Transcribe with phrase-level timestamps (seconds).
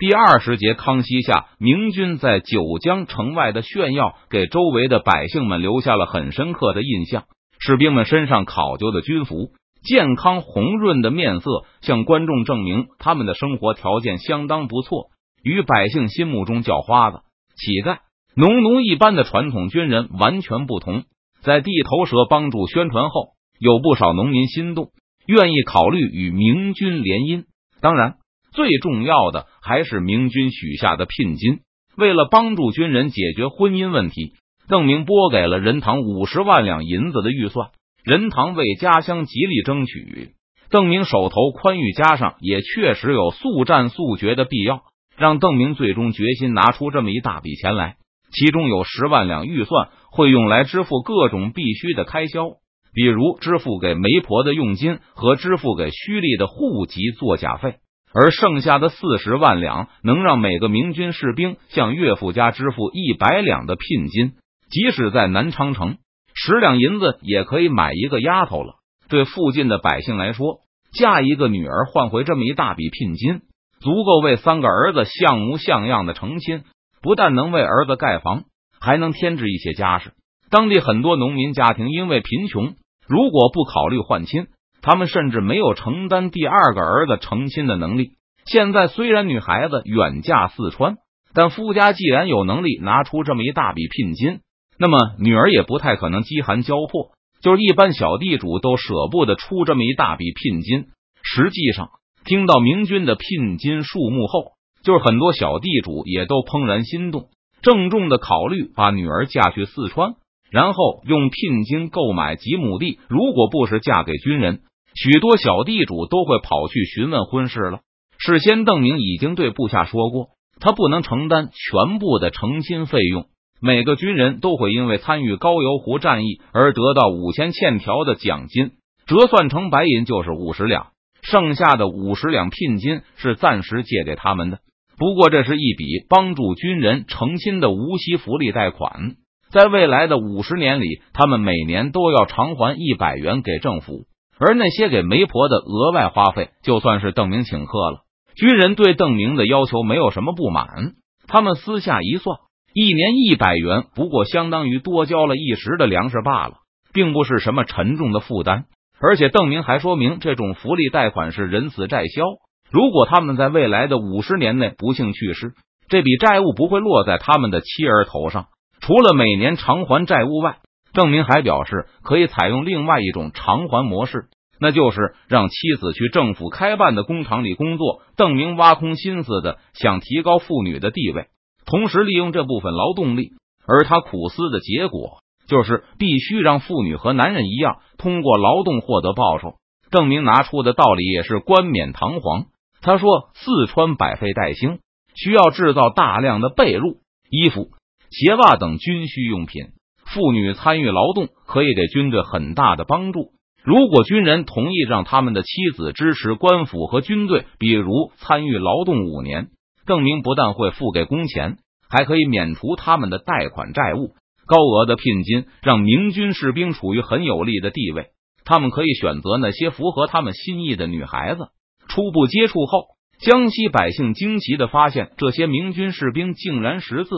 [0.00, 7.24] 第二十节，康熙下，明军在九江城外的炫耀，给周围的百姓们留下了很深刻的印象。
[7.58, 9.50] 士兵们身上考究的军服，
[9.82, 11.50] 健康红润的面色，
[11.82, 15.10] 向观众证明他们的生活条件相当不错。
[15.42, 17.18] 与百姓心目中叫花子、
[17.54, 17.98] 乞丐、
[18.34, 21.04] 农奴一般的传统军人完全不同。
[21.42, 24.92] 在地头蛇帮助宣传后，有不少农民心动，
[25.26, 27.44] 愿意考虑与明军联姻。
[27.82, 28.14] 当然，
[28.52, 31.60] 最重要的还是明军许下的聘金。
[31.96, 34.32] 为了帮助军人解决婚姻问题，
[34.68, 37.70] 邓明拨给了任堂五十万两银子的预算。
[38.02, 40.30] 任堂为家乡极力争取，
[40.70, 44.82] 邓明手头宽裕，加上也确实有速战速决的必要。
[45.18, 47.96] 让邓明最终决心拿出这么一大笔钱来，
[48.32, 52.52] 其中有十万两预算会用来支付各种必须的开销，
[52.94, 57.80] 比如支付给媒婆的佣金和支付给胥吏的户籍作假费，
[58.12, 64.32] 而剩下的四十万两能让每个明军士兵向岳父家支付一百两的聘金，
[64.70, 65.98] 即使在南昌城，
[66.34, 68.74] 十两银子也可以买一个丫头了。
[69.08, 70.60] 对附近的百姓来说，
[70.92, 73.42] 嫁一个女儿换回这么一大笔聘金。
[73.80, 76.64] 足够为三个儿子像模像样的成亲，
[77.00, 78.44] 不但能为儿子盖房，
[78.78, 80.12] 还能添置一些家事。
[80.50, 82.74] 当地很多农民家庭因为贫穷，
[83.08, 84.48] 如果不考虑换亲，
[84.82, 88.12] 他们甚至没有承担第二个儿子成亲的能力。
[88.44, 90.96] 现在虽然女孩子远嫁四川，
[91.34, 94.40] 但夫家既然有能力拿出这么一大笔聘金，
[94.78, 97.12] 那么女儿也不太可能饥寒交迫。
[97.42, 100.86] 就是一般小地主都舍不得出这么一大笔聘金。
[101.22, 101.88] 实际上。
[102.22, 104.52] 听到明军的聘金数目后，
[104.84, 107.30] 就是很多小地主也都怦然心动，
[107.62, 110.16] 郑重的考虑把女儿嫁去四川，
[110.50, 112.98] 然后用聘金购买几亩地。
[113.08, 114.60] 如果不是嫁给军人，
[114.94, 117.80] 许多小地主都会跑去询问婚事了。
[118.18, 120.28] 事先，邓明已经对部下说过，
[120.60, 123.26] 他不能承担全部的成亲费用。
[123.62, 128.72] 每个军人都会因为参与高邮湖战役而得到五千欠条的奖金，
[129.06, 130.88] 折算成白银就是五十两。
[131.22, 134.60] 剩下的五十两聘金是暂时借给他们的，
[134.96, 139.16] 不过这是一笔帮助军人成亲的无息福利贷款，
[139.50, 144.06] 在未来的五十年里，他们每年都要偿还一百元给政府，
[144.40, 148.00] 而那些给媒婆的额外花费，就算是邓明请客了。
[148.34, 150.94] 军人对邓明的要求没有什么不满，
[151.28, 152.38] 他们私下一算，
[152.72, 156.54] 一年一百元，不过相当于多交了一时的粮食罢了，
[156.94, 158.64] 并不是什么沉重的负担。
[158.98, 162.22] 而且邓明还说明，这种福利贷款是人死债消。
[162.70, 165.52] 如果他们在未来的五十年内不幸去世，
[165.88, 168.46] 这笔债务不会落在他们的妻儿头上。
[168.80, 170.58] 除了每年偿还债务外，
[170.92, 174.28] 邓明还表示可以采用另外一种偿还模式，
[174.60, 178.02] 那就是让妻子去政府开办的工厂里工作。
[178.16, 181.26] 邓明挖空心思的想提高妇女的地位，
[181.66, 183.32] 同时利用这部分劳动力，
[183.66, 185.18] 而他苦思的结果。
[185.48, 189.54] 就是必须让妇女和男人一样通过劳动获得报酬。
[189.90, 192.44] 郑明拿出的道理也是冠冕堂皇。
[192.80, 194.78] 他说：“四川百废待兴，
[195.16, 197.70] 需要制造大量的被褥、衣服、
[198.10, 199.70] 鞋袜等军需用品。
[200.12, 203.30] 妇女参与劳动可以给军队很大的帮助。
[203.62, 209.48] 如果军人同意让他们的妻子支持官府和军队，比如参与劳动五年，
[209.86, 214.14] 邓明不但会付给工钱，还可以免除他们的贷款债务。”
[214.46, 218.08] 高额的聘金让明军士兵处于很有利的地位，
[218.44, 221.50] 他们可以选择那些符合他们心意的女孩子。
[221.88, 222.86] 初步接触后，
[223.20, 227.10] 江西百姓惊奇的发现，这些明军士兵竟然识字，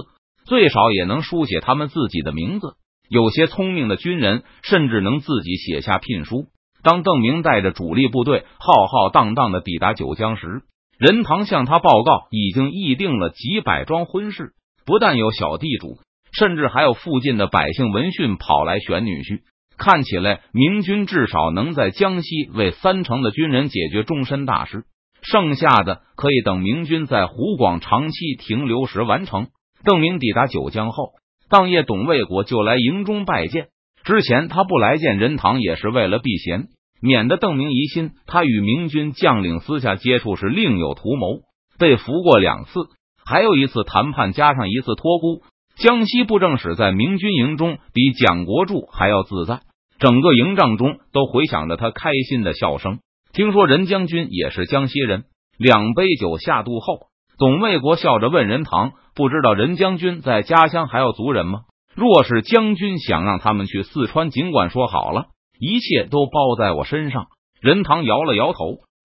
[0.44, 2.74] 最少也能书写他们自己的名字。
[3.12, 6.46] 有些聪明的军人甚至能自己写下聘书。
[6.82, 10.62] 当邓明带着主力部队浩浩荡荡的抵达九江时，
[10.98, 14.52] 任堂向他报告，已经议定了几百桩婚事，
[14.86, 15.98] 不但有小地主。
[16.32, 19.42] 甚至还有附近的百姓闻讯跑来选女婿，
[19.76, 24.84] 看起来明军至少能在江西为三成的军人解决终身大事，
[25.20, 29.48] 剩下的可以等明军在湖广长期停留时完成。
[29.84, 31.10] 邓明抵达九江后，
[31.52, 33.66] 当夜董卫国就来营中拜见。
[34.04, 36.68] 之前他不来见任堂，也是为了避嫌，
[37.02, 41.40] 免得邓明疑心他与明军将领私下接触时另有图谋。
[41.78, 42.80] 被俘过两次，
[43.26, 45.42] 还有一次谈判，加上一次托孤。
[45.76, 49.60] 江西布政使在明军营中比蒋国柱还要自在，
[49.98, 53.00] 整个营帐中都回响着他开心的笑声。
[53.34, 55.24] 听说任将军也是江西人，
[55.58, 57.08] 两杯酒下肚后，
[57.38, 61.60] 董卫国笑着问任堂：“不知道任将军在家乡还有族人吗？
[61.94, 65.26] 若是将军想让他们去四川，尽管说好了，
[65.58, 67.26] 一切都包在我身上。”
[67.60, 68.58] 任堂摇了摇头，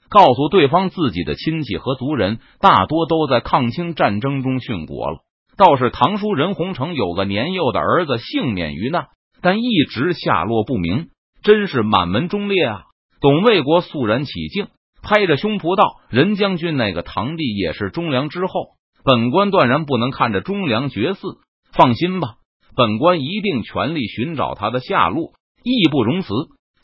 [0.09, 5.19] 告诉对方自己的亲戚和族人大多都在抗清战争中殉国了。
[5.57, 9.07] 倒是堂叔任洪成有个年幼的儿子幸免于难，
[9.41, 11.09] 但一直下落不明，
[11.43, 12.83] 真是满门忠烈啊！
[13.21, 14.67] 董卫国肃然起敬，
[15.07, 18.71] 拍着胸脯道：“任将军那个堂弟也是忠良之后，
[19.05, 21.37] 本官断然不能看着忠良绝嗣。
[21.71, 22.35] 放心吧，
[22.75, 25.31] 本官一定全力寻找他的下落，
[25.63, 26.27] 义不容辞。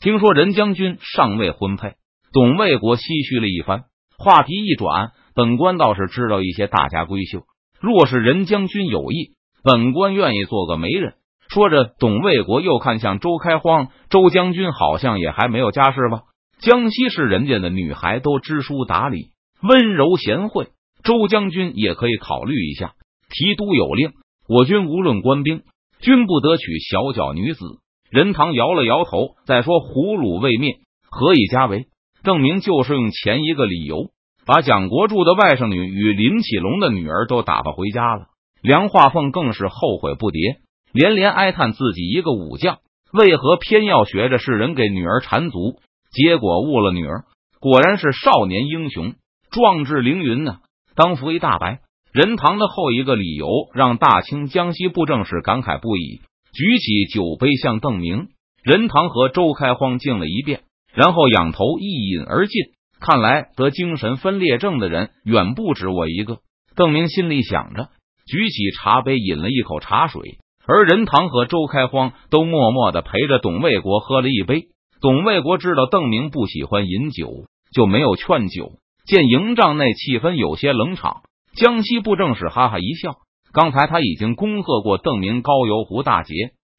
[0.00, 1.92] 听说任将军尚未婚配。”
[2.32, 3.84] 董卫国唏嘘了一番，
[4.18, 7.44] 话题一转，本官倒是知道一些大家闺秀。
[7.78, 11.14] 若是任将军有意，本官愿意做个媒人。
[11.48, 16.22] 说着，董卫国又看向周开荒，周将军好像也还没有家室吧？
[16.60, 19.28] 江西是人家的女孩都知书达理、
[19.62, 20.68] 温柔贤惠，
[21.02, 22.92] 周将军也可以考虑一下。
[23.30, 24.12] 提督有令，
[24.48, 25.62] 我军无论官兵，
[26.00, 27.64] 均不得娶小脚女子。
[28.10, 30.76] 任堂摇了摇头，再说胡虏未灭，
[31.10, 31.86] 何以家为？
[32.22, 34.10] 邓明就是用前一个理由，
[34.46, 38.26] 把蒋国柱的外甥女与林启龙的女儿都打发回家了。
[38.62, 40.58] 梁化凤更是后悔不迭，
[40.92, 42.78] 连连哀叹自己一个武将，
[43.12, 45.80] 为何偏要学着世人给女儿缠足？
[46.14, 47.24] 结果误了女儿，
[47.60, 49.14] 果然是少年英雄，
[49.50, 50.58] 壮志凌云呢。
[50.94, 51.80] 当扶一大白，
[52.12, 56.20] 任堂的后一个理由让大清江西布政使感慨不已，
[56.52, 58.28] 举起酒杯向邓明、
[58.62, 60.62] 任堂和周开荒敬了一遍。
[60.94, 62.62] 然后仰头一饮而尽。
[63.00, 66.38] 看来得精神分裂症的人远不止我一个。
[66.76, 67.88] 邓明心里想着，
[68.24, 70.38] 举起茶杯饮了一口茶水。
[70.66, 74.68] 而任堂和周开荒都默默的陪着董卫国喝了一杯。
[75.04, 78.78] 董卫国知道邓明不喜欢饮酒，就没有劝酒。
[79.04, 81.20] 见营帐内气氛有些冷场，
[81.54, 83.16] 江西布政使哈哈一笑。
[83.52, 86.32] 刚才他已经恭贺过邓明高邮湖大捷，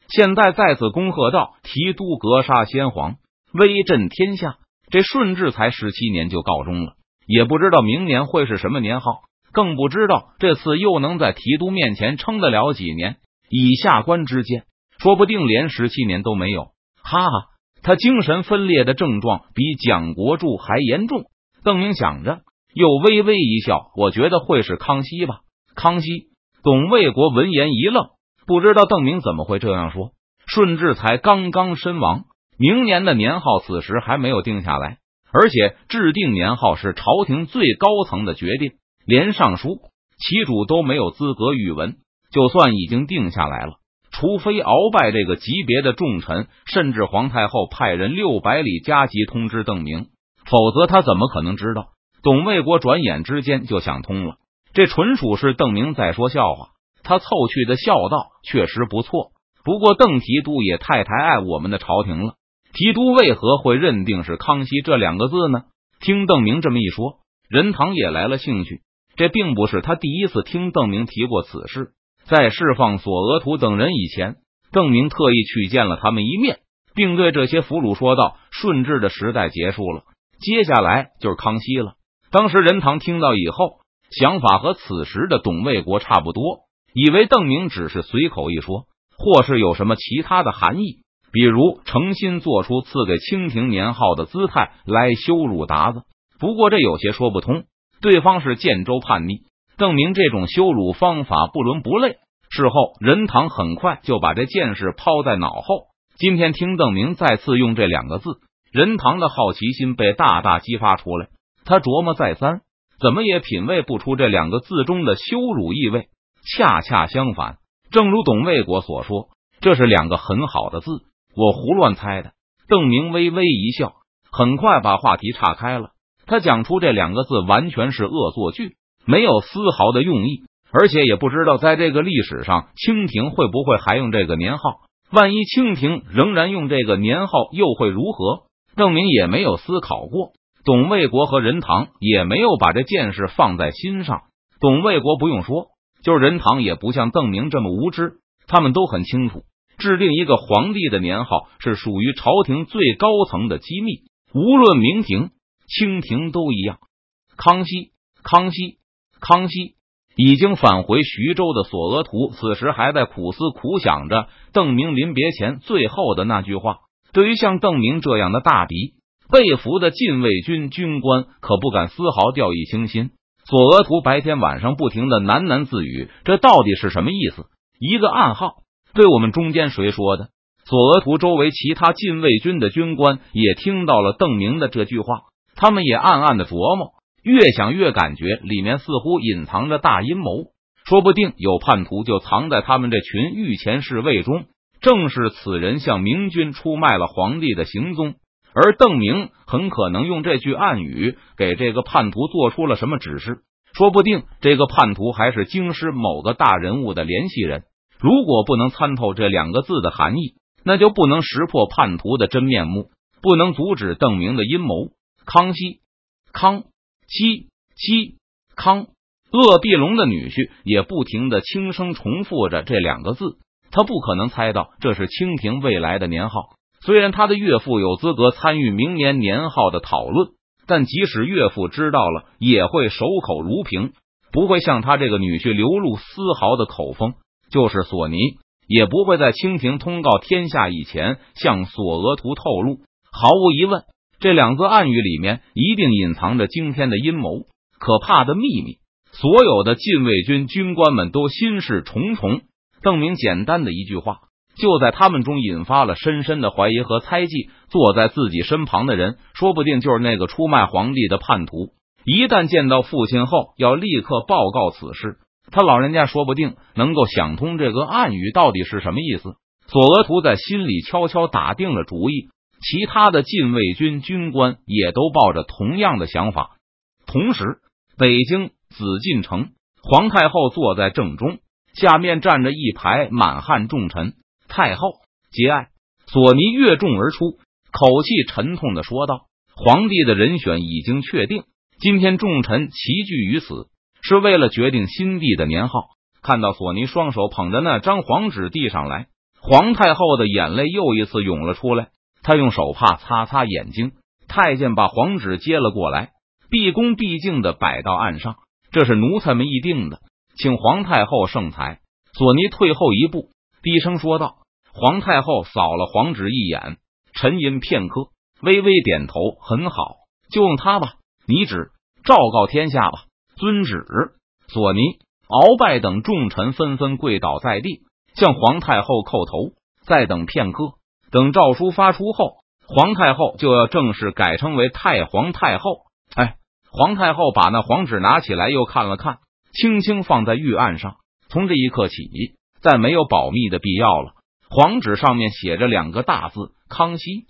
[0.08, 3.18] 现在再次恭贺道：“提督格杀先皇。”
[3.54, 4.56] 威震天下，
[4.90, 6.94] 这顺治才十七年就告终了，
[7.28, 9.20] 也不知道明年会是什么年号，
[9.52, 13.18] 更不知道这次又能在提督面前撑得了几年。
[13.52, 14.64] 以下官之间，
[14.98, 16.70] 说不定连十七年都没有。
[17.04, 17.30] 哈哈，
[17.86, 21.26] 他精神分裂的症状比蒋国柱还严重。
[21.64, 22.40] 邓明想着，
[22.74, 25.42] 又微微一笑，我觉得会是康熙吧。
[25.76, 26.08] 康熙，
[26.64, 28.08] 董卫国闻言一愣，
[28.48, 30.14] 不知道邓明怎么会这样说。
[30.48, 32.24] 顺治才刚刚身亡。
[32.58, 34.98] 明年的年号此时还没有定下来，
[35.32, 38.72] 而且制定年号是朝廷最高层的决定，
[39.06, 39.78] 连尚书、
[40.18, 41.98] 其主都没有资格御文。
[42.32, 43.74] 就算已经定下来了，
[44.18, 50.08] 除非鳌拜这个级别的重臣，甚至皇太后派人六百里加急通知邓明，
[50.50, 51.90] 否则他怎么可能知道？
[52.24, 54.36] 董卫国转眼之间就想通了，
[54.74, 56.70] 这纯属是邓明在说笑话。
[57.04, 59.32] 他凑趣的笑道：“确实不错，
[59.66, 62.36] 不过邓提督也太抬爱我们的朝廷了。”
[62.74, 65.64] 提督为何会认定是康熙这两个字呢？
[66.00, 67.18] 听邓明这么一说，
[67.50, 68.82] 任堂也来了兴趣。
[69.18, 71.92] 这并不是他第一次听邓明提过此事，
[72.28, 74.36] 在释放索额图等人以前，
[74.72, 76.60] 邓明特意去见了他们一面，
[76.96, 80.04] 并对这些俘虏说道：“顺治的时代结束了，
[80.40, 81.94] 接下来就是康熙了。”
[82.32, 83.80] 当时任堂听到以后，
[84.12, 86.62] 想法和此时的董卫国差不多，
[86.94, 88.86] 以为邓明只是随口一说，
[89.18, 91.02] 或是有什么其他的含义。
[91.32, 96.04] 比如诚心做出赐给清廷年号的姿态来羞辱鞑子，
[96.40, 97.66] 不过这有些说不通。
[98.02, 99.42] 对方是建州叛逆，
[99.78, 102.18] 邓明这种羞辱方法不伦不类。
[102.50, 105.88] 事后任堂很快就把这件事抛在脑后。
[106.18, 108.30] 今天听邓明再次用这两个字，
[108.72, 111.28] 任堂的好奇心被大大激发出来。
[111.66, 112.62] 他琢磨再三，
[113.02, 116.08] 怎么也品味不出这两个字中的羞辱意味。
[116.58, 117.58] 恰恰相反，
[117.92, 120.92] 正如董卫国所说，这是两个很好的字。
[121.36, 122.32] 我胡乱猜的。
[122.70, 123.94] 邓明微微一笑，
[124.32, 125.90] 很快把话题岔开了。
[126.28, 134.82] 他讲出这两个字完全是恶作剧，没有丝毫的用意，而且也不知道在这个历史上，清廷会不会还用这个年号。
[135.12, 138.44] 万一清廷仍然用这个年号，又会如何？
[138.76, 140.32] 邓明也没有思考过。
[140.66, 144.24] 董卫国和任堂也没有把这件事放在心上。
[144.60, 145.68] 董卫国不用说，
[146.04, 148.14] 就是任堂也不像邓明这么无知，
[148.48, 149.44] 他们都很清楚。
[149.78, 154.00] 制定一个皇帝的年号是属于朝廷最高层的机密，
[154.34, 155.30] 无论明廷、
[155.68, 156.80] 清廷都一样。
[157.38, 157.92] 康熙，
[158.24, 158.78] 康熙，
[159.28, 159.76] 康熙！
[160.16, 166.78] 已经返回徐州的索额图，此时还在苦思苦想着邓明临别前最后的那句话。
[167.12, 168.94] 对于像邓明这样的大敌，
[169.32, 173.10] 被俘的禁卫军军官可不敢丝毫掉以轻心。
[173.50, 177.46] 索额图白天晚上不停的喃喃自语，这到底是什么意思？
[177.80, 178.58] 一个暗号。
[178.94, 180.30] 对我们中间谁说的？
[180.66, 185.24] 索额图周围其他禁卫军的军官也听到了邓明的这句话，
[185.56, 186.94] 他们也暗暗的琢磨，
[187.26, 190.52] 越想越感觉里面似乎隐藏着大阴谋，
[190.88, 194.46] 说不定有叛徒就藏在他们这群御前侍卫中。
[194.80, 198.14] 正是此人向明军出卖了皇帝的行踪，
[198.54, 203.40] 而邓明很可能用这句暗语给这个叛徒做出了什么指示。
[203.74, 207.64] 说不定这个叛徒还是京师某个大人物的联系人。
[208.00, 212.92] 如果不能参透这两个字的含义，那就不能识破叛徒的真面目，
[213.24, 214.92] 不能阻止邓明的阴谋。
[215.26, 215.80] 康熙、
[216.32, 216.66] 康
[217.08, 218.16] 七七、
[218.56, 218.88] 康，
[219.32, 223.38] 鄂必龙的女婿也不停的轻声重复着这两个字。
[223.72, 226.56] 他不可能猜到这是清廷未来的年号。
[226.82, 230.30] 虽然他的岳父有资格参与明年年号的讨论，
[230.68, 233.92] 但即使岳父知道了，也会守口如瓶，
[234.32, 236.04] 不会向他这个女婿流露丝
[236.40, 237.16] 毫的口风。
[237.52, 238.18] 就是索尼，
[238.68, 242.80] 也不会在清廷通告天下以前向索额图透露。
[243.12, 243.84] 毫无疑问，
[244.20, 247.42] 这两个暗语里面一定隐藏着惊天的阴谋、
[247.80, 248.78] 可怕的秘密。
[249.12, 252.42] 所有的禁卫军军官们都心事重重。
[252.82, 254.18] 邓明简单的一句话，
[254.58, 257.50] 就在他们中引发了深深的怀疑和猜忌。
[257.70, 261.74] 坐在自己身旁的人，说不定就是那个出卖皇帝的叛徒。
[262.06, 265.18] 一旦见到父亲后，要立刻报告此事。
[265.52, 269.36] 他老人家说不定能够想通这个暗语到底是什么意思。
[269.68, 272.30] 索额图在心里悄悄打定了主意，
[272.68, 276.58] 其他的禁卫军军官也都抱着同样的想法。
[277.06, 277.60] 同时，
[277.96, 279.50] 北京紫禁城，
[279.84, 281.38] 皇太后坐在正中。
[281.76, 284.14] 下面站着一排满汉重臣，
[284.48, 284.94] 太后
[285.30, 285.68] 节哀。
[286.08, 287.38] 索尼越众而出，
[287.72, 291.44] 口气沉痛的说道：“皇帝的人选已经确定，
[291.80, 293.68] 今天众臣齐聚于此，
[294.02, 295.82] 是为了决定新帝的年号。”
[296.24, 299.08] 看到索尼双手捧着那张黄纸递上来，
[299.40, 301.90] 皇太后的眼泪又一次涌了出来。
[302.26, 303.92] 他用手帕擦擦眼睛。
[304.28, 306.10] 太监把黄纸接了过来，
[306.50, 308.38] 毕恭毕敬的摆到案上。
[308.72, 310.00] 这是奴才们议定的。
[310.36, 311.80] 请皇太后圣裁。
[312.18, 313.30] 索尼退后一步，
[313.62, 314.38] 低声说道
[314.74, 316.78] ：“皇太后扫了黄纸一眼，
[317.14, 318.08] 沉吟片刻，
[318.42, 319.96] 微微点头，很好，
[320.32, 320.96] 就用它吧。
[321.28, 321.70] 你旨，
[322.04, 323.04] 昭告天下吧。
[323.38, 323.86] 遵旨。”
[324.50, 324.80] 索尼、
[325.28, 327.82] 鳌拜等重臣纷纷跪倒在地，
[328.16, 329.54] 向皇太后叩头。
[329.86, 330.74] 再等片刻，
[331.16, 335.84] 等诏书发出后，皇太后就要正式改称为太皇太后。
[336.14, 336.36] 哎，
[336.70, 339.20] 皇太后把那黄纸拿起来，又看了看。
[339.54, 340.98] 轻轻放在玉案上，
[341.30, 341.96] 从这一刻起，
[342.60, 344.12] 再没有保密的必要了。
[344.50, 347.28] 黄纸上面写着两个大字：康熙。